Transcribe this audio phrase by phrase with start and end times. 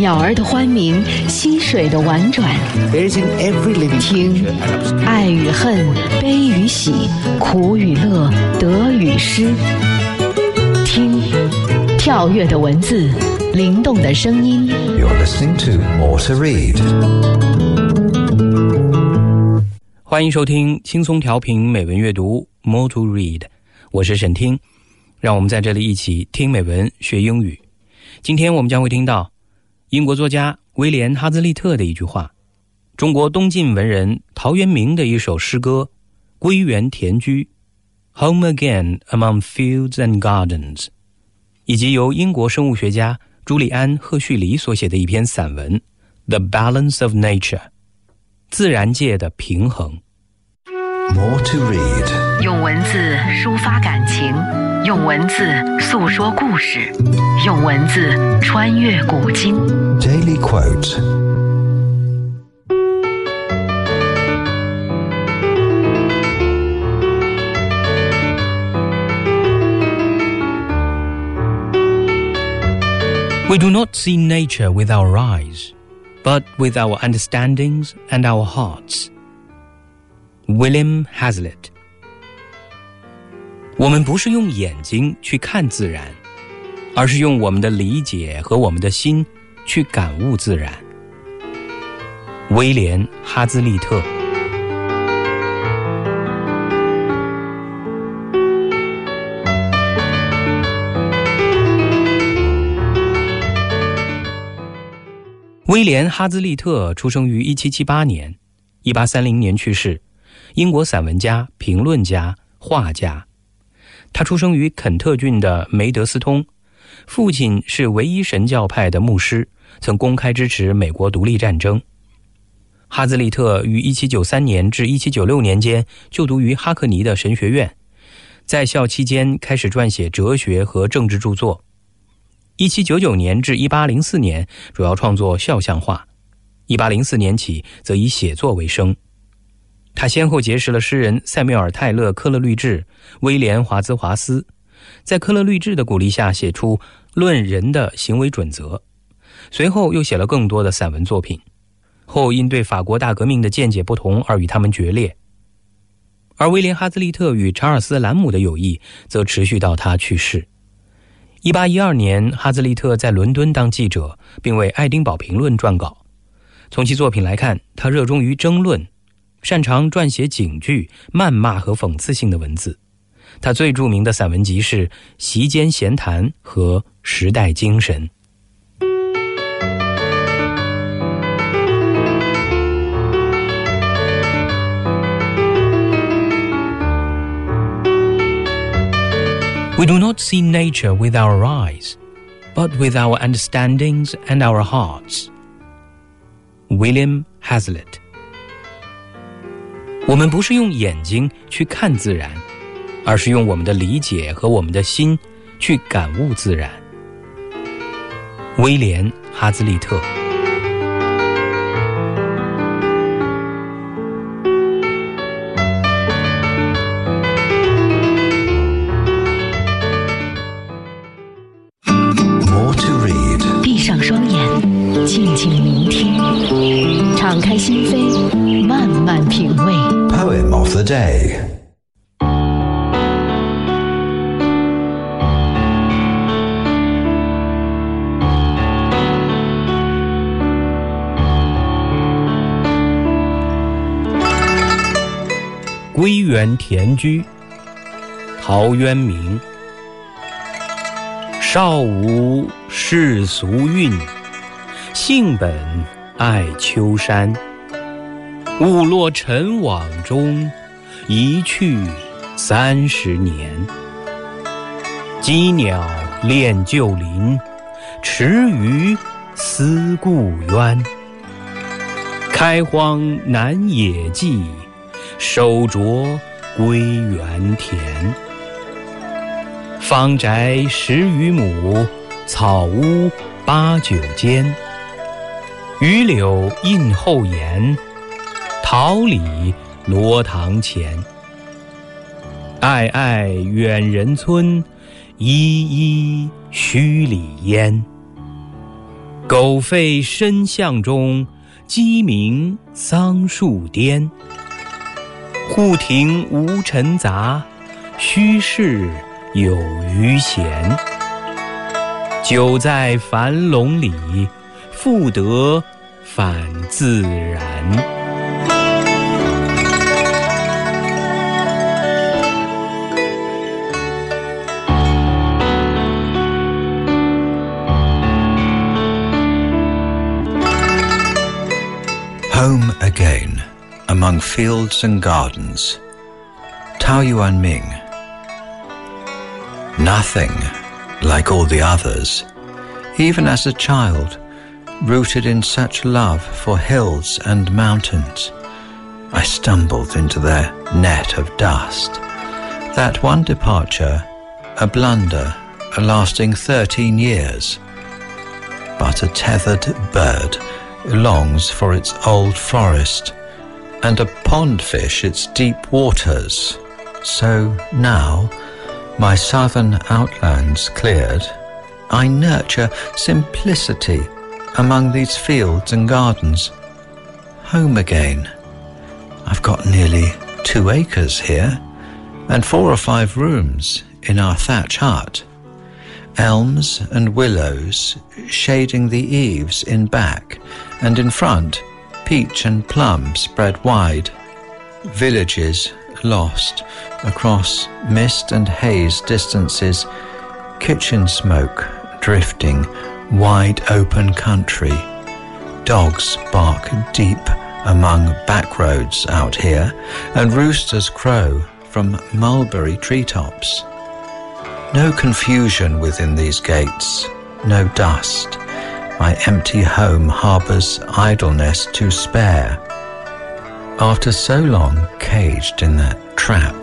[0.00, 2.48] 鸟儿的欢鸣，溪水的婉转。
[4.00, 4.46] 听，
[5.04, 5.86] 爱与恨，
[6.22, 6.90] 悲与喜，
[7.38, 9.52] 苦与乐，得与失。
[10.86, 11.20] 听，
[11.98, 13.10] 跳跃的文字，
[13.52, 14.70] 灵动的声音。
[14.98, 16.78] You're listening to More to Read。
[20.02, 23.42] 欢迎收听轻松调频美文阅读 More to Read，
[23.90, 24.58] 我是沈听，
[25.20, 27.60] 让我们在这里一起听美文学英语。
[28.22, 29.30] 今天我们将会听到
[29.90, 32.32] 英国作家威廉·哈兹利特的一句话，
[32.96, 35.90] 中国东晋文人陶渊明的一首诗歌
[36.38, 37.48] 《归园田居》
[38.20, 40.86] （Home Again Among Fields and Gardens），
[41.64, 45.74] 以及由英国生物学家朱利安·赫胥黎所写的一篇散文
[46.28, 47.58] 《The Balance of Nature》
[48.48, 49.98] （自然界的平衡）。
[51.13, 52.41] More to read.
[52.41, 52.97] 用文字
[53.41, 54.35] 抒发感情，
[54.83, 55.45] 用文字
[55.79, 56.91] 诉说故事，
[57.45, 59.55] 用文字穿越古今。
[59.99, 60.99] Daily quote.
[73.47, 75.71] We do not see nature with our eyes,
[76.23, 79.09] but with our understandings and our hearts.
[80.56, 81.70] William Hazlitt。
[83.76, 86.04] 我们不是用眼睛去看自然，
[86.96, 89.24] 而是用我们的理解和我们的心
[89.64, 90.72] 去感悟自然。
[92.50, 94.02] 威廉·哈兹利特。
[105.66, 108.34] 威廉·哈兹利特出生于1778年
[108.82, 110.02] ，1830年去世，
[110.54, 113.26] 英国散文家、评论家、画家。
[114.12, 116.44] 他出生于肯特郡的梅德斯通，
[117.06, 119.48] 父亲是唯一神教派的牧师，
[119.80, 121.80] 曾公开支持美国独立战争。
[122.88, 127.76] 哈兹利特于1793年至1796年间就读于哈克尼的神学院，
[128.44, 131.64] 在校期间开始撰写哲学和政治著作。
[132.56, 136.04] 一七九九年至一八零四年，主要创作肖像画；
[136.66, 138.96] 一八零四年起，则以写作为生。
[139.94, 142.86] 他先后结识了诗人塞缪尔·泰勒·科勒律治、
[143.20, 144.46] 威廉·华兹华斯，
[145.02, 146.76] 在科勒律治的鼓励下，写出
[147.14, 148.76] 《论人的行为准则》。
[149.50, 151.40] 随后又写了更多的散文作品，
[152.06, 155.16] 后因对法国大革命的见解不同而与他们决裂。
[156.36, 160.46] 而威廉·哈兹利特与查尔斯·兰姆的友谊，则持续到他去世。
[161.42, 165.98] 一八一二年，哈兹利特在伦敦当记者，并为《爱丁堡评论》撰稿。
[166.70, 168.86] 从其作品来看，他热衷于争论，
[169.42, 172.78] 擅长撰写警句、谩骂和讽刺性的文字。
[173.40, 174.86] 他最著名的散文集是
[175.18, 178.08] 《席间闲谈》和《时代精神》。
[189.80, 191.96] We do not see nature with our eyes,
[192.54, 195.30] but with our understandings and our hearts.
[196.68, 197.89] William Hazlitt。
[200.10, 202.32] 我们不是用眼睛去看自然，
[203.04, 205.16] 而是用我们的理解和我们的心
[205.60, 206.68] 去感悟自然。
[208.58, 210.00] 威廉·哈兹利特。
[246.30, 247.24] 园田居，
[248.40, 249.40] 陶渊明。
[251.40, 253.92] 少无世俗韵，
[254.94, 255.52] 性本
[256.16, 257.34] 爱丘山。
[258.60, 260.48] 误落尘网中，
[261.08, 261.76] 一去
[262.36, 263.50] 三十年。
[265.20, 265.84] 羁鸟
[266.22, 267.36] 恋旧林，
[268.04, 268.96] 池鱼
[269.34, 270.80] 思故渊。
[272.32, 274.44] 开荒南野际，
[275.20, 276.18] 手镯
[276.56, 277.78] 归园田。
[279.78, 281.86] 方宅十余亩，
[282.26, 283.10] 草屋
[283.44, 284.42] 八九间。
[285.78, 287.76] 榆柳荫后檐，
[288.64, 290.98] 桃李罗堂前。
[292.62, 294.64] 暧暧远人村，
[295.18, 297.84] 依依墟里烟。
[299.28, 301.26] 狗吠深巷中，
[301.66, 304.10] 鸡鸣桑树颠。
[305.52, 307.42] 户庭无尘杂，
[307.98, 308.88] 虚室
[309.34, 309.56] 有
[309.92, 310.46] 余闲。
[312.22, 313.92] 久在樊笼里，
[314.70, 315.62] 复得
[316.04, 317.99] 返自然。
[334.10, 335.78] Among fields and gardens.
[336.80, 337.62] Taoyuan Ming.
[339.78, 340.32] Nothing
[341.08, 342.24] like all the others.
[342.98, 344.18] Even as a child,
[344.82, 348.32] rooted in such love for hills and mountains,
[349.12, 351.92] I stumbled into their net of dust.
[352.74, 354.02] That one departure,
[354.60, 355.32] a blunder
[355.78, 357.60] a lasting 13 years.
[358.76, 360.36] But a tethered bird
[360.84, 363.14] longs for its old forest,
[363.82, 366.58] and a pond fish its deep waters.
[367.02, 368.30] So now,
[368.98, 371.22] my southern outlands cleared,
[371.90, 374.00] I nurture simplicity
[374.58, 376.48] among these fields and gardens.
[377.44, 378.30] Home again.
[379.26, 380.12] I've got nearly
[380.44, 381.60] two acres here,
[382.28, 385.24] and four or five rooms in our thatch hut
[386.20, 387.96] elms and willows
[388.26, 390.38] shading the eaves in back,
[390.82, 391.62] and in front,
[392.10, 394.10] peach and plum spread wide.
[394.82, 395.72] Villages
[396.02, 396.64] lost
[397.04, 399.86] across mist and haze distances,
[400.58, 401.64] kitchen smoke
[402.00, 402.66] drifting,
[403.16, 404.76] wide open country.
[405.62, 407.24] Dogs bark deep
[407.66, 409.72] among back roads out here,
[410.16, 413.62] and roosters crow from mulberry treetops.
[414.74, 417.06] No confusion within these gates,
[417.46, 418.36] no dust.
[419.00, 422.58] My empty home harbours idleness to spare.
[423.80, 426.54] After so long caged in that trap,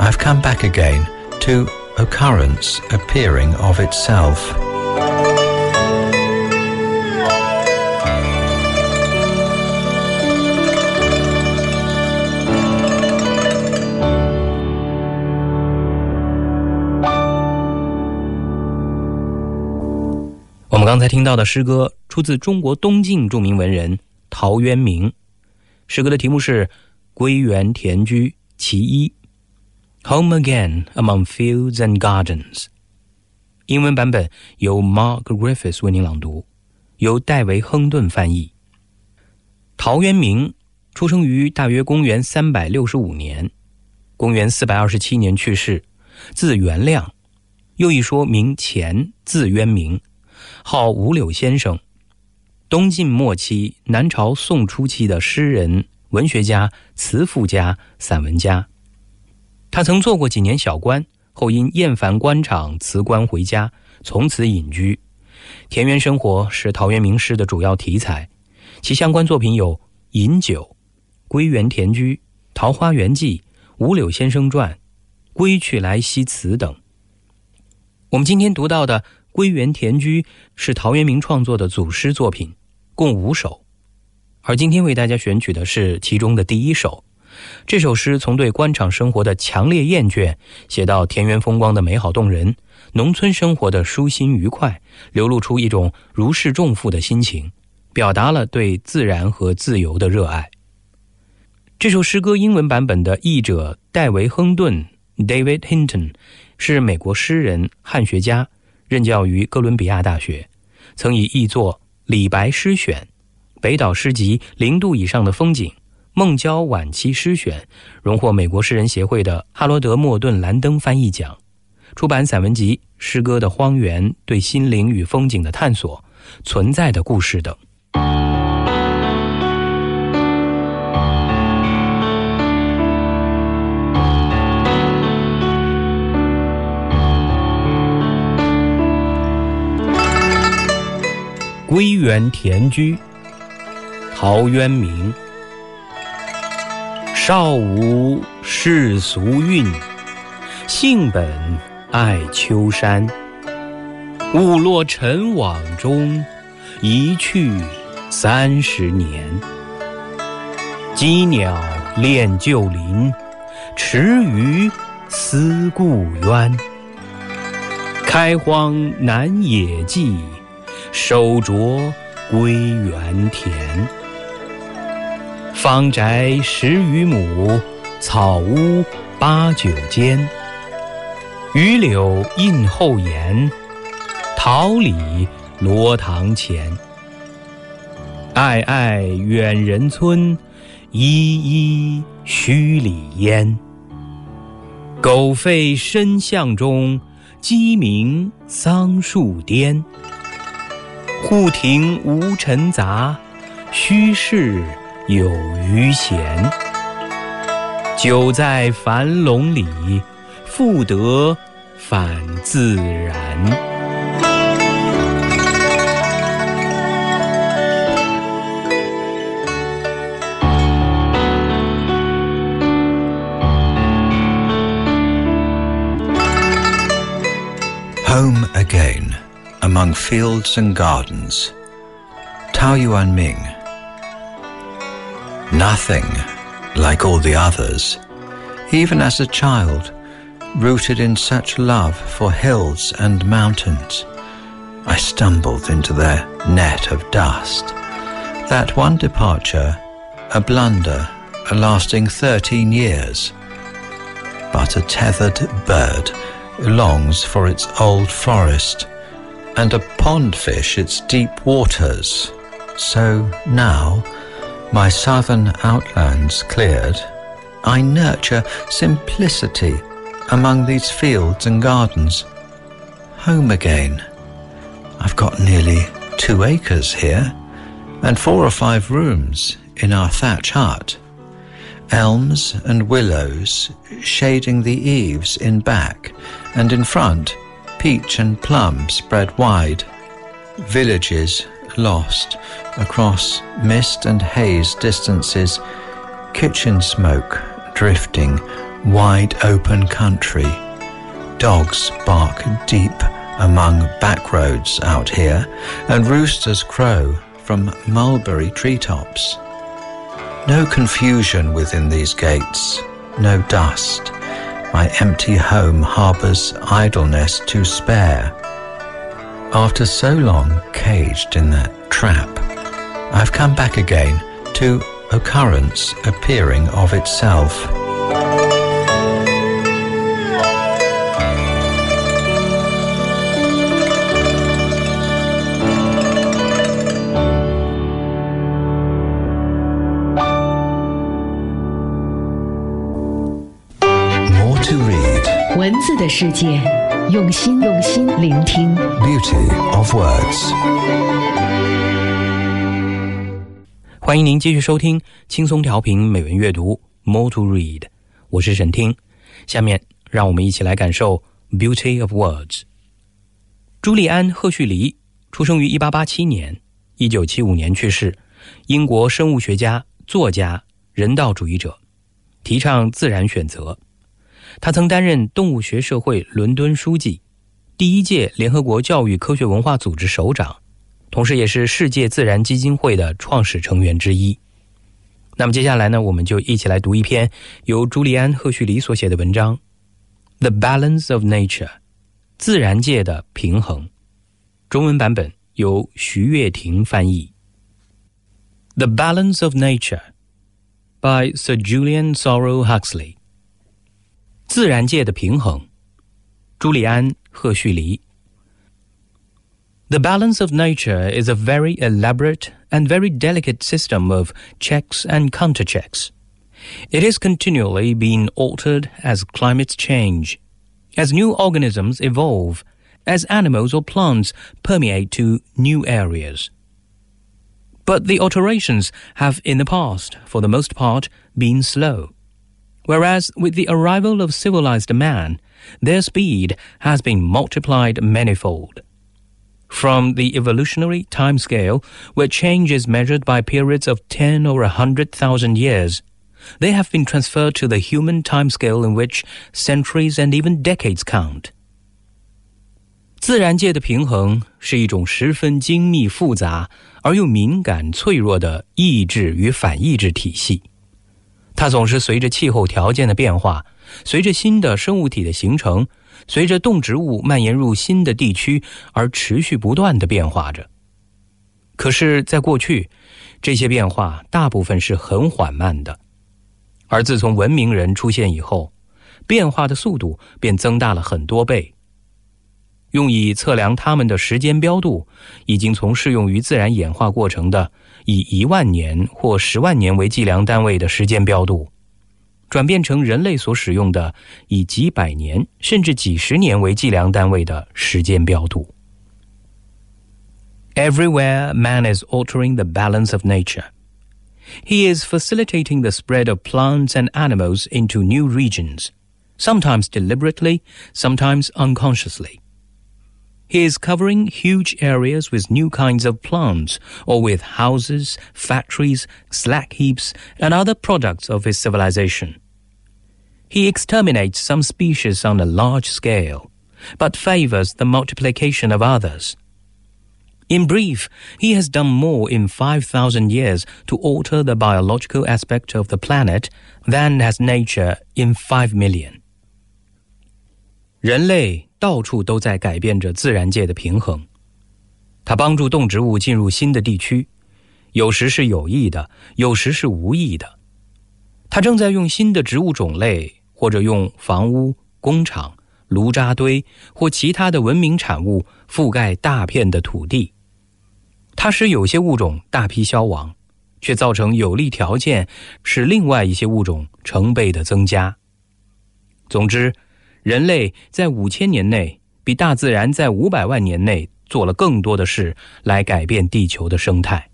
[0.00, 1.06] I've come back again
[1.40, 1.68] to
[1.98, 4.69] occurrence appearing of itself.
[21.00, 23.98] 刚才听到的诗歌出自中国东晋著名文人
[24.28, 25.10] 陶渊明，
[25.86, 26.66] 诗歌的题目是
[27.14, 29.08] 《归园田居其一》
[30.10, 32.66] ，Home Again Among Fields and Gardens。
[33.64, 36.44] 英文版本由 Mark Griffiths 为您朗读，
[36.98, 38.52] 由戴维·亨顿翻译。
[39.78, 40.52] 陶渊明
[40.94, 43.50] 出生于大约公元三百六十五年，
[44.18, 45.82] 公元四百二十七年去世，
[46.34, 47.14] 字元亮，
[47.76, 49.98] 又一说名乾，字渊明。
[50.64, 51.78] 号五柳先生，
[52.68, 58.68] 东晋末期、南朝宋初期的诗人、文学家、词赋家、散文家。
[59.70, 63.72] 他曾做过几年小官，后因厌烦官场，辞官回家，
[64.02, 64.98] 从此隐居。
[65.68, 68.28] 田园生活是陶渊明诗的主要题材，
[68.82, 69.74] 其相关作品有
[70.10, 70.62] 《饮酒》
[71.28, 72.14] 《归园田居》
[72.54, 73.38] 《桃花源记》
[73.78, 74.72] 《五柳先生传》
[75.32, 76.76] 《归去来兮辞》等。
[78.10, 79.00] 我们今天读到的。
[79.32, 80.22] 《归园田居》
[80.56, 82.54] 是陶渊明创作的组诗作品，
[82.94, 83.64] 共五首。
[84.42, 87.04] 而今天为大家选取的是其中的第一首。
[87.64, 90.34] 这首诗从对官场生活的强烈厌倦，
[90.68, 92.56] 写到田园风光的美好动人，
[92.94, 94.80] 农村生活的舒心愉快，
[95.12, 97.52] 流露出一种如释重负的心情，
[97.92, 100.50] 表达了对自然和自由的热爱。
[101.78, 104.84] 这首诗歌英文版本的译者戴维·亨顿
[105.16, 106.12] （David Hinton）
[106.58, 108.48] 是美国诗人、汉学家。
[108.90, 110.48] 任教于哥伦比亚大学，
[110.96, 111.74] 曾以译作
[112.06, 112.96] 《李白诗选》
[113.60, 115.68] 《北岛诗集》《零度以上的风景》
[116.12, 117.60] 《孟郊晚期诗选》，
[118.02, 121.38] 荣获美国诗人协会的哈罗德·莫顿兰登翻译奖，
[121.94, 125.96] 出版散文集《诗歌的荒原》《对心灵与风景的探索》
[126.42, 128.19] 《存在的故事》等。
[141.70, 142.98] 归园田居，
[144.16, 145.14] 陶渊明。
[147.14, 149.64] 少无世俗韵，
[150.66, 151.32] 性本
[151.92, 153.06] 爱丘山。
[154.34, 156.24] 误落尘网中，
[156.80, 157.52] 一去
[158.10, 159.24] 三十年。
[160.96, 161.56] 羁鸟
[161.96, 163.14] 恋旧林，
[163.76, 164.68] 池鱼
[165.08, 166.52] 思故渊。
[168.04, 170.18] 开荒南野际。
[170.92, 171.92] 手镯
[172.30, 173.52] 归园田。
[175.54, 177.60] 方宅十余亩，
[178.00, 178.84] 草屋
[179.18, 180.18] 八九间。
[181.54, 183.50] 榆柳荫后檐，
[184.36, 185.28] 桃李
[185.58, 186.76] 罗堂前。
[188.34, 190.36] 暧暧远人村，
[190.90, 193.58] 依依墟里烟。
[195.00, 197.00] 狗吠深巷中，
[197.40, 199.84] 鸡鸣桑树颠。
[201.22, 203.16] 户庭无尘杂，
[203.70, 204.60] 虚室
[205.06, 205.30] 有
[205.68, 206.50] 余闲。
[207.96, 210.02] 久在樊笼里，
[210.46, 211.36] 复得
[211.78, 213.14] 返自然。
[228.08, 229.09] Home again,
[229.62, 231.52] among fields and gardens.
[232.52, 233.38] Taoyuan Ming.
[235.56, 236.04] Nothing
[236.76, 237.98] like all the others.
[238.72, 239.92] Even as a child,
[240.56, 244.04] rooted in such love for hills and mountains,
[244.86, 247.66] I stumbled into their net of dust.
[248.48, 249.76] That one departure,
[250.34, 251.08] a blunder,
[251.50, 253.32] a lasting thirteen years.
[254.52, 256.10] But a tethered bird
[256.58, 258.86] longs for its old forest,
[259.56, 262.32] and a pond fish its deep waters.
[262.76, 264.04] So now,
[264.72, 266.96] my southern outlands cleared,
[267.64, 269.74] I nurture simplicity
[270.30, 272.24] among these fields and gardens.
[273.18, 274.02] Home again.
[275.00, 275.80] I've got nearly
[276.16, 277.34] two acres here,
[278.02, 280.96] and four or five rooms in our thatch hut.
[281.90, 286.14] Elms and willows shading the eaves in back,
[286.54, 287.36] and in front,
[287.80, 289.82] peach and plum spread wide.
[290.58, 291.46] Villages
[291.78, 292.36] lost
[292.76, 295.58] across mist and haze distances,
[296.34, 297.40] kitchen smoke
[297.74, 298.38] drifting,
[298.84, 300.50] wide open country.
[301.38, 302.92] Dogs bark deep
[303.38, 305.46] among back roads out here,
[305.88, 309.38] and roosters crow from mulberry treetops.
[310.46, 312.82] No confusion within these gates,
[313.18, 314.12] no dust.
[314.72, 318.32] My empty home harbours idleness to spare.
[319.52, 322.28] After so long caged in that trap,
[323.12, 324.22] I've come back again
[324.54, 324.80] to
[325.12, 327.79] occurrence appearing of itself.
[346.00, 346.46] 的世界，
[347.12, 348.74] 用心用心聆听。
[348.74, 350.50] Beauty of words.
[353.98, 357.82] 欢迎您继续收听轻松调频美文阅读 More to Read，
[358.30, 358.96] 我是沈听。
[359.46, 359.78] 下面
[360.10, 362.62] 让我们一起来感受 Beauty of Words。
[363.82, 364.96] 朱利安·赫胥黎
[365.30, 366.62] 出生于1887年
[366.96, 368.16] ，1975年去世，
[368.68, 370.64] 英国生物学家、作家、
[370.94, 371.78] 人道主义者，
[372.42, 373.78] 提倡自然选择。
[374.60, 377.20] 他曾担任动物学社会伦敦书记，
[377.76, 380.56] 第一届联合国教育科学文化组织首长。
[381.10, 384.38] 同时也是世界自然基金会的创始成员之一。
[385.36, 387.28] 那么接下来呢，我们就一起来读一篇
[387.64, 389.56] 由朱利安·赫胥黎所写的文章
[390.38, 391.66] 《The Balance of Nature》
[392.38, 393.88] （自然界的平衡）。
[394.70, 397.32] 中文版本由徐月婷翻译。
[398.76, 400.00] 《The Balance of Nature》
[401.00, 403.16] by Sir Julian Sorrell Huxley。
[404.49, 405.67] 自然界的平衡，
[406.59, 408.01] 朱利安·赫胥黎。
[409.89, 416.09] The balance of nature is a very elaborate and very delicate system of checks and counterchecks.
[416.89, 420.39] It is continually being altered as climates change,
[420.97, 422.63] as new organisms evolve,
[423.05, 426.49] as animals or plants permeate to new areas.
[427.85, 431.07] But the alterations have in the past, for the most part,
[431.37, 432.09] been slow.
[432.85, 435.39] Whereas with the arrival of civilized man,
[435.81, 438.81] their speed has been multiplied manifold.
[439.69, 445.57] From the evolutionary timescale, where change is measured by periods of 10 or a 100,000
[445.57, 446.03] years,
[446.59, 451.51] they have been transferred to the human timescale in which centuries and even decades count.
[453.19, 456.69] 自然界的平衡是一种十分精密复杂
[457.01, 460.61] 而又敏感脆弱的抑制与反抑制体系，
[461.54, 463.64] 它总是随着气候条件的变化，
[464.04, 465.86] 随着新的生物体的形成，
[466.26, 470.70] 随着动植物蔓延入新的地区而持续不断的变化着，
[471.76, 472.88] 可是，在过去，
[473.42, 475.98] 这些变化大部分是很缓慢的，
[476.88, 478.72] 而自从文明人出现以后，
[479.26, 481.74] 变化的速度便增大了很多倍。
[482.92, 485.06] 用以测量它们的时间标度，
[485.46, 487.70] 已经从适用于自然演化过程的
[488.05, 491.67] 以一万年或十万年为计量单位的时间标度，
[492.49, 494.13] 转变成人类所使用的
[494.47, 498.73] 以几百年甚至几十年为计量单位的时间标度。
[500.75, 503.65] Everywhere, man is altering the balance of nature.
[504.63, 508.89] He is facilitating the spread of plants and animals into new regions,
[509.39, 510.59] sometimes deliberately,
[510.93, 512.41] sometimes unconsciously.
[513.50, 519.72] He is covering huge areas with new kinds of plants or with houses, factories, slag
[519.72, 522.40] heaps, and other products of his civilization.
[523.48, 526.52] He exterminates some species on a large scale,
[526.96, 529.36] but favors the multiplication of others.
[530.48, 531.08] In brief,
[531.40, 536.50] he has done more in 5,000 years to alter the biological aspect of the planet
[536.86, 539.22] than has nature in 5 million.
[541.00, 544.24] 人类到处都在改变着自然界的平衡。
[545.24, 547.26] 它帮助动植物进入新的地区，
[547.92, 550.58] 有时是有意的，有时是无意的。
[551.48, 555.56] 它正在用新的植物种类，或者用房屋、工厂、
[555.88, 560.32] 炉渣堆或其他的文明产物覆盖大片的土地。
[561.34, 563.34] 它使有些物种大批消亡，
[563.80, 565.26] 却造成有利条件，
[565.64, 568.14] 使另外一些物种成倍的增加。
[569.30, 569.72] 总之。
[570.23, 577.29] 人类在五千年内比大自然在五百万年内做了更多的事来改变地球的生态。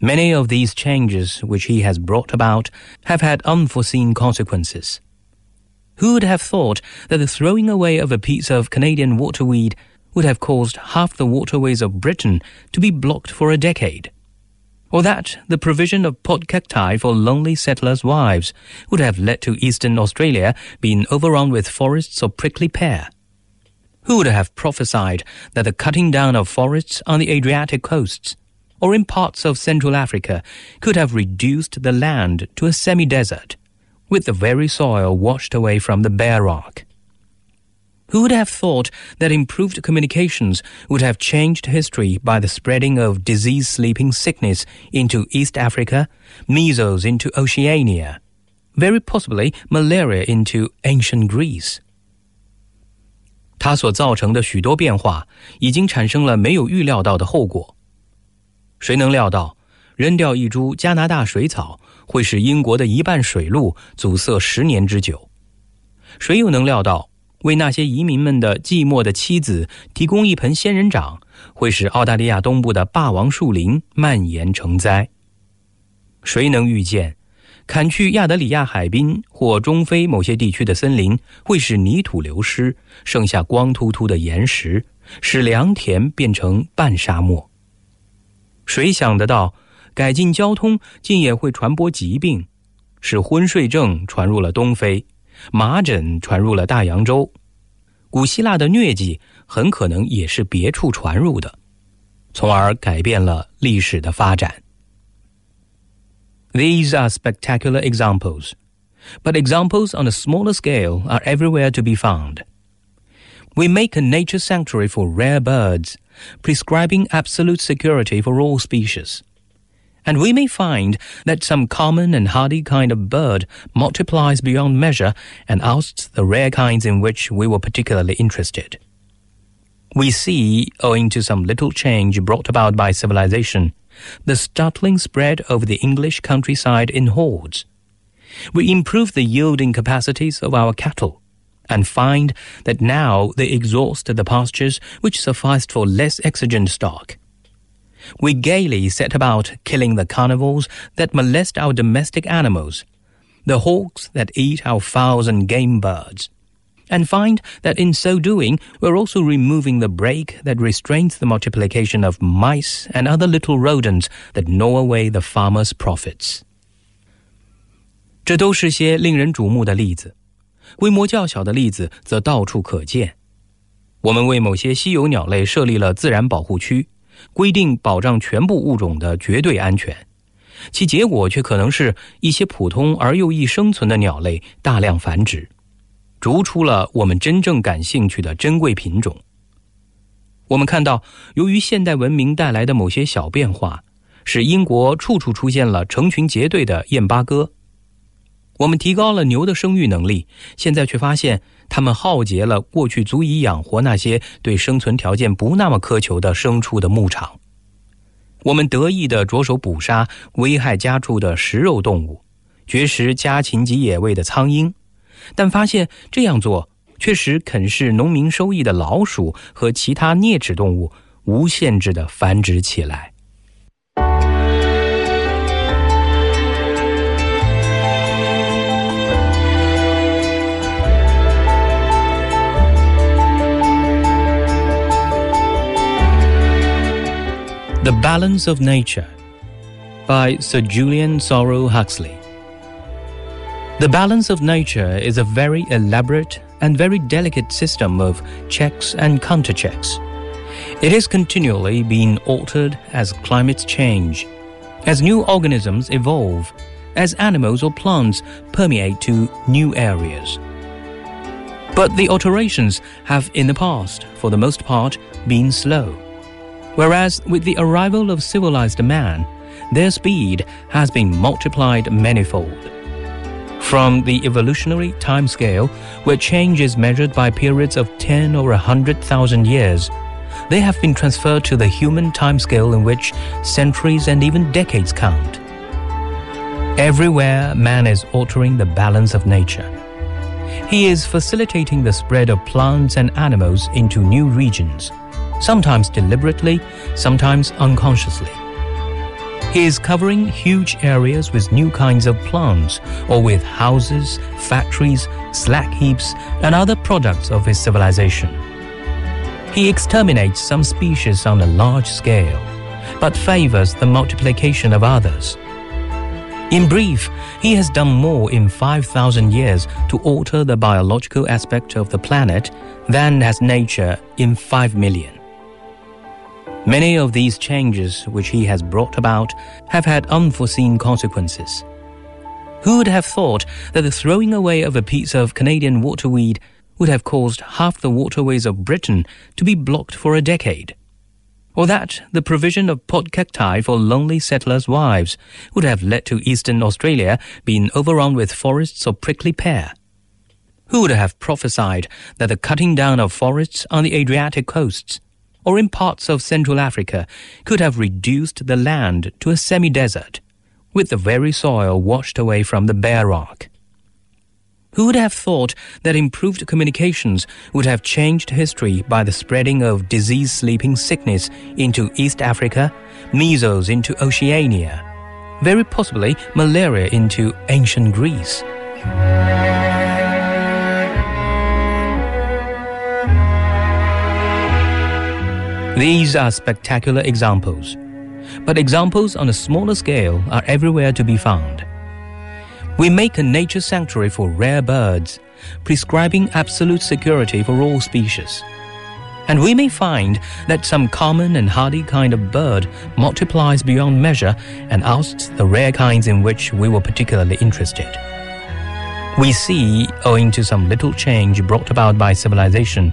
[0.00, 2.70] Many of these changes which he has brought about
[3.04, 4.96] have had unforeseen consequences.
[5.98, 9.76] Who would have thought that the throwing away of a piece of Canadian waterweed
[10.14, 12.40] would have caused half the waterways of Britain
[12.72, 14.10] to be blocked for a decade?
[14.91, 18.53] Or that the provision of pot cacti for lonely settlers' wives
[18.89, 23.09] would have led to eastern Australia being overrun with forests of prickly pear?
[24.03, 25.23] Who would have prophesied
[25.53, 28.35] that the cutting down of forests on the Adriatic coasts
[28.79, 30.41] or in parts of Central Africa
[30.79, 33.57] could have reduced the land to a semi-desert,
[34.09, 36.85] with the very soil washed away from the bare rock?
[38.08, 43.24] Who would have thought that improved communications would have changed history by the spreading of
[43.24, 46.08] disease sleeping sickness into East Africa,
[46.46, 48.20] measles into Oceania,
[48.76, 51.78] very possibly malaria into ancient Greece?
[53.58, 55.26] 它所造成的许多变化，
[55.60, 57.76] 已经产生了没有预料到的后果。
[58.78, 59.56] 谁能料到，
[59.96, 65.30] 扔掉一株加拿大水草会使英国的一半水路阻塞十年之久？
[66.18, 67.08] 谁又能料到？
[67.43, 71.19] 为那些移民们的寂寞的妻子提供一盆仙人掌，
[71.53, 75.09] 会使澳大利亚东部的霸王树林蔓延成灾。
[76.23, 77.15] 谁能预见，
[77.67, 84.85] 砍去亚德里亚海滨或中非某些地区的森林，会使泥土流失，剩下光秃秃的岩石，
[85.21, 87.49] 使良田变成半沙漠？
[88.65, 89.53] 谁想得到，
[89.93, 92.47] 改进交通竟也会传播疾病，
[92.99, 95.05] 使昏睡症传入了东非？
[95.52, 97.32] 麻疹传入了大洋洲，
[98.10, 101.58] 古希腊的疟疾很可能也是别处传入的，
[102.32, 104.62] 从而改变了历史的发展。
[106.52, 108.52] These are spectacular examples,
[109.22, 112.44] but examples on a smaller scale are everywhere to be found.
[113.54, 115.96] We make a nature sanctuary for rare birds,
[116.42, 119.22] prescribing absolute security for all species
[120.07, 125.13] and we may find that some common and hardy kind of bird multiplies beyond measure
[125.49, 128.79] and ousts the rare kinds in which we were particularly interested.
[129.95, 133.73] We see, owing to some little change brought about by civilization,
[134.25, 137.65] the startling spread over the English countryside in hordes.
[138.53, 141.21] We improve the yielding capacities of our cattle
[141.67, 147.17] and find that now they exhaust the pastures which sufficed for less exigent stock
[148.20, 152.84] we gaily set about killing the carnivores that molest our domestic animals,
[153.46, 156.28] the hawks that eat our fowls and game birds,
[156.88, 162.04] and find that in so doing we're also removing the brake that restrains the multiplication
[162.04, 166.42] of mice and other little rodents that gnaw away the farmer's profits.
[168.24, 170.14] 这都是些令人瞩目的例子，
[170.76, 173.14] 规模较小的例子则到处可见。
[174.02, 176.88] 我们为某些稀有鸟类设立了自然保护区，
[177.33, 179.95] 规定保障全部物种的绝对安全，
[180.71, 185.47] 其结果却可能是一些普通而又易生存的鸟类大量繁殖，
[186.19, 189.15] 逐出了我们真正感兴趣的珍贵品种。
[190.47, 191.03] 我们看到，
[191.35, 193.83] 由于现代文明带来的某些小变化，
[194.23, 197.51] 使英国处处出现了成群结队的燕巴哥。
[198.59, 200.25] 我们提高了牛的生育能力，
[200.55, 207.39] 现在却发现他们浩劫了过去足以养活那些对生存条件不那么苛求的牲畜的牧场。
[208.43, 212.21] 我们得意地着手捕杀危害家畜的食肉动物，
[212.65, 214.73] 绝食家禽及野味的苍蝇，
[215.35, 220.91] 但发现这样做却使啃食农民收益的老鼠和其他啮齿动物
[221.25, 223.13] 无限制地繁殖起来。
[237.87, 239.07] The Balance of Nature
[240.07, 242.17] by Sir Julian Sorrell Huxley.
[243.79, 249.21] The balance of nature is a very elaborate and very delicate system of checks and
[249.21, 249.99] counterchecks.
[250.83, 254.27] It is continually being altered as climates change,
[254.85, 256.51] as new organisms evolve,
[256.97, 258.21] as animals or plants
[258.51, 260.39] permeate to new areas.
[261.73, 265.97] But the alterations have in the past, for the most part, been slow
[266.77, 269.25] whereas with the arrival of civilized man,
[269.71, 272.71] their speed has been multiplied manifold.
[273.59, 275.69] From the evolutionary timescale,
[276.05, 279.89] where change is measured by periods of 10 or 100,000 years,
[280.51, 283.11] they have been transferred to the human timescale in which
[283.43, 285.39] centuries and even decades count.
[286.79, 289.67] Everywhere, man is altering the balance of nature.
[290.69, 294.91] He is facilitating the spread of plants and animals into new regions
[295.41, 296.59] sometimes deliberately,
[296.95, 298.31] sometimes unconsciously.
[299.51, 305.73] He is covering huge areas with new kinds of plants or with houses, factories, slag
[305.73, 308.29] heaps, and other products of his civilization.
[309.53, 312.39] He exterminates some species on a large scale,
[312.99, 315.37] but favors the multiplication of others.
[316.51, 317.09] In brief,
[317.41, 322.51] he has done more in 5,000 years to alter the biological aspect of the planet
[322.87, 325.16] than has nature in 5 million.
[326.67, 329.31] Many of these changes which he has brought about
[329.69, 331.63] have had unforeseen consequences.
[332.63, 336.41] Who would have thought that the throwing away of a piece of Canadian waterweed
[336.77, 339.05] would have caused half the waterways of Britain
[339.37, 340.75] to be blocked for a decade?
[341.55, 345.17] Or that the provision of pot cacti for lonely settlers' wives
[345.55, 349.71] would have led to eastern Australia being overrun with forests of prickly pear?
[350.67, 354.99] Who would have prophesied that the cutting down of forests on the Adriatic coasts
[355.47, 357.07] or in parts of Central Africa
[357.45, 360.19] could have reduced the land to a semi desert,
[360.73, 363.47] with the very soil washed away from the bare rock.
[364.75, 369.87] Who would have thought that improved communications would have changed history by the spreading of
[369.87, 372.73] disease sleeping sickness into East Africa,
[373.13, 374.83] measles into Oceania,
[375.43, 378.43] very possibly malaria into ancient Greece?
[385.77, 387.77] These are spectacular examples,
[388.45, 391.63] but examples on a smaller scale are everywhere to be found.
[392.79, 395.19] We make a nature sanctuary for rare birds,
[395.65, 398.41] prescribing absolute security for all species.
[399.27, 404.35] And we may find that some common and hardy kind of bird multiplies beyond measure
[404.71, 407.95] and ousts the rare kinds in which we were particularly interested.
[409.19, 412.91] We see, owing to some little change brought about by civilization,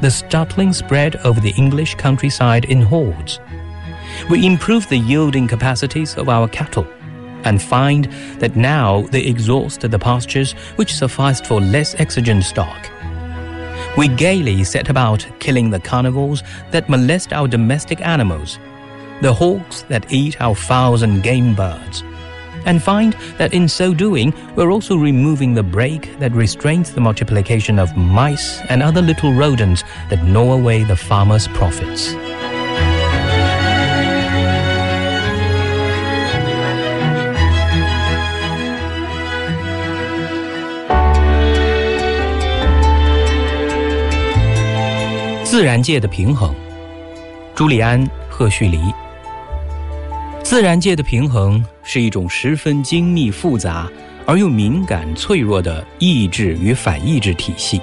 [0.00, 3.40] the startling spread over the English countryside in hordes.
[4.28, 6.86] We improve the yielding capacities of our cattle
[7.44, 8.04] and find
[8.38, 12.90] that now they exhaust the pastures which sufficed for less exigent stock.
[13.96, 18.58] We gaily set about killing the carnivores that molest our domestic animals,
[19.22, 22.04] the hawks that eat our fowls and game birds
[22.65, 27.79] and find that in so doing, we're also removing the brake that restrains the multiplication
[27.79, 32.15] of mice and other little rodents that gnaw away the farmer's profits.
[45.43, 46.53] 自然界的平衡，
[47.55, 48.79] 朱利安·赫胥黎。
[50.43, 53.90] 自然界的平衡 是一种十分精密复杂
[54.24, 57.80] 而又敏感脆弱的抑制与反抑制体系，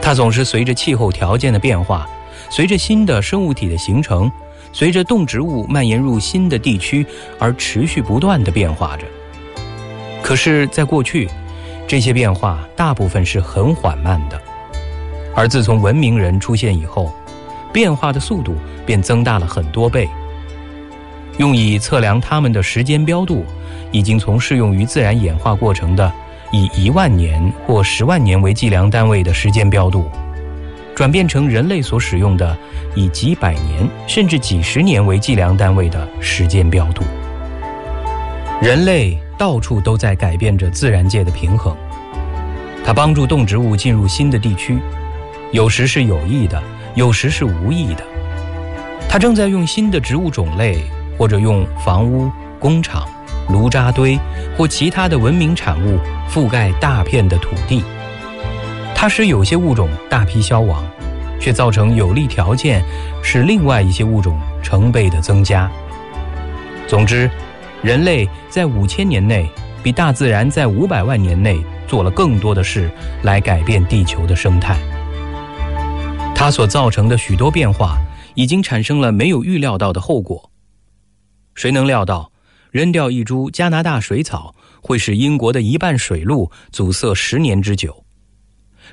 [0.00, 2.08] 它总是随着气候条件的变化，
[2.48, 4.32] 随着新的生物体的形成，
[4.72, 7.04] 随着动植物蔓延入新的地区
[7.38, 9.04] 而持续不断的变化着。
[10.22, 11.28] 可是，在过去，
[11.86, 14.40] 这些变化大部分是很缓慢的，
[15.34, 17.12] 而自从文明人出现以后，
[17.74, 20.08] 变化的速度便增大了很多倍。
[21.42, 23.44] 用以测量它们的时间标度，
[23.90, 26.12] 已经从适用于自然演化过程的
[26.52, 30.08] 以一万年或十万年为计量单位的时间标度，
[30.94, 32.56] 转变成人类所使用的
[32.94, 37.02] 以几百年甚至几十年为计量单位的时间标度。
[38.60, 41.76] 人类到处都在改变着自然界的平衡，
[42.84, 44.78] 它帮助动植物进入新的地区，
[45.50, 46.62] 有时是有意的，
[46.94, 48.04] 有时是无意的。
[49.08, 50.84] 它正在用新的植物种类。
[51.18, 53.06] 或者用房屋、工厂、
[53.48, 54.18] 炉渣堆
[54.56, 55.98] 或其他的文明产物
[56.28, 57.82] 覆盖大片的土地，
[58.94, 60.84] 它使有些物种大批消亡，
[61.40, 62.84] 却造成有利条件，
[63.22, 65.70] 使另外一些物种成倍的增加。
[66.86, 67.30] 总之，
[67.82, 69.48] 人类在五千年内
[69.82, 72.90] 比大自然在五百万年内做了更多的事
[73.22, 74.76] 来改变地球的生态。
[76.34, 77.98] 它所造成的许多变化，
[78.34, 80.51] 已经产生了没有预料到的后果。
[81.54, 82.32] 谁能料到，
[82.70, 88.04] 扔掉一株加拿大水草会使英国的一半水路阻塞十年之久？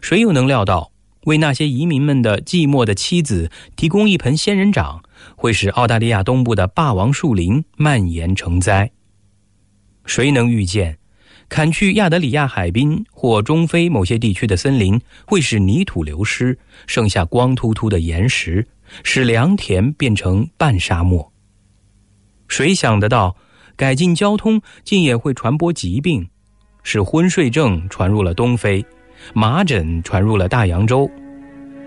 [0.02, 0.91] 谁又能料到，
[1.26, 5.02] 为那些移民们的寂寞的妻子提供一盆仙人掌，
[5.36, 8.91] 会使澳大利亚东部的霸王树林蔓延成灾？
[10.06, 10.98] 谁能预见，
[11.48, 18.67] 砍去亚德里亚海滨或中非某些地区的森林，会使泥土流失，剩下光秃秃的岩石，
[19.04, 21.28] 使良田变成半沙漠？
[22.49, 23.38] 谁想得到，
[23.77, 26.27] 改进交通竟也会传播疾病，
[26.83, 28.85] 使昏睡症传入了东非，
[29.33, 31.09] 麻疹传入了大洋洲，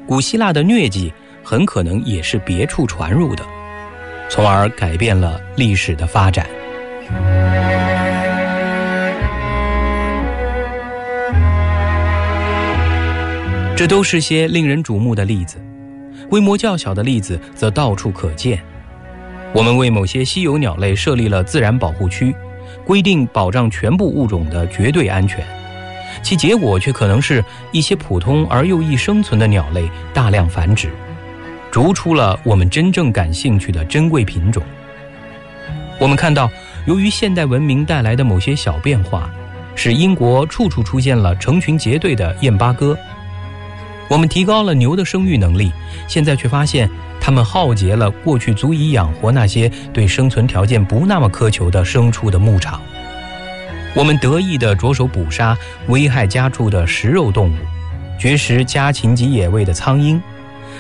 [0.07, 3.45] 古希腊的疟疾很可能也是别处传入的，
[4.31, 6.47] 从而改变了历史的发展。
[13.77, 15.61] 这都是些令人瞩目的例子，
[16.31, 18.63] 规模较小的例子则到处可见。
[19.55, 22.35] 我们为某些稀有鸟类设立了自然保护区，
[22.87, 25.45] 规定保障全部物种的绝对安全，
[26.23, 30.91] 其结果却可能是一些普通而又易生存的鸟类大量繁殖，
[31.71, 34.63] 逐出了我们真正感兴趣的珍贵品种。
[35.99, 36.51] 我们看到，
[36.87, 39.31] 由于现代文明带来的某些小变化，
[39.75, 42.97] 使英国处处出现了成群结队的燕八哥。
[44.09, 45.71] 我们提高了牛的生育能力，
[46.09, 46.89] 现在却发现。
[47.25, 52.81] 它们浩劫了过去足以养活那些对生存条件不那么苛求的牲畜的牧场。
[53.95, 55.57] 我们得意地着手捕杀
[55.87, 57.55] 危害家畜的食肉动物，
[58.19, 60.21] 绝食家禽及野味的苍蝇，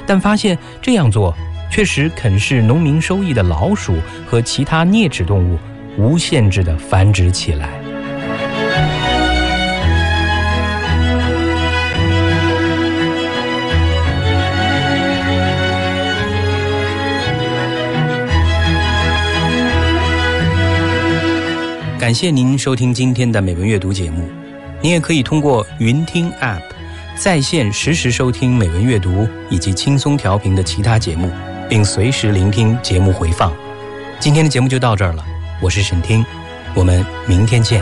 [0.05, 1.33] 但发现这样做
[1.71, 3.95] 却使啃噬农民收益的老鼠
[4.27, 5.57] 和其他啮齿动物
[5.97, 7.82] 无限制地繁殖起来。
[22.03, 24.29] 感谢您收听今天的美文阅读节目，
[24.81, 26.61] 您也可以通过云听 App
[27.15, 31.31] 在线实时收听美文阅读以及轻松调频的其他节目，
[31.69, 33.53] 并随时聆听节目回放。
[34.19, 35.25] 今天的节目就到这儿了，
[35.61, 36.27] 我是沈听，
[36.75, 37.81] 我们明天见。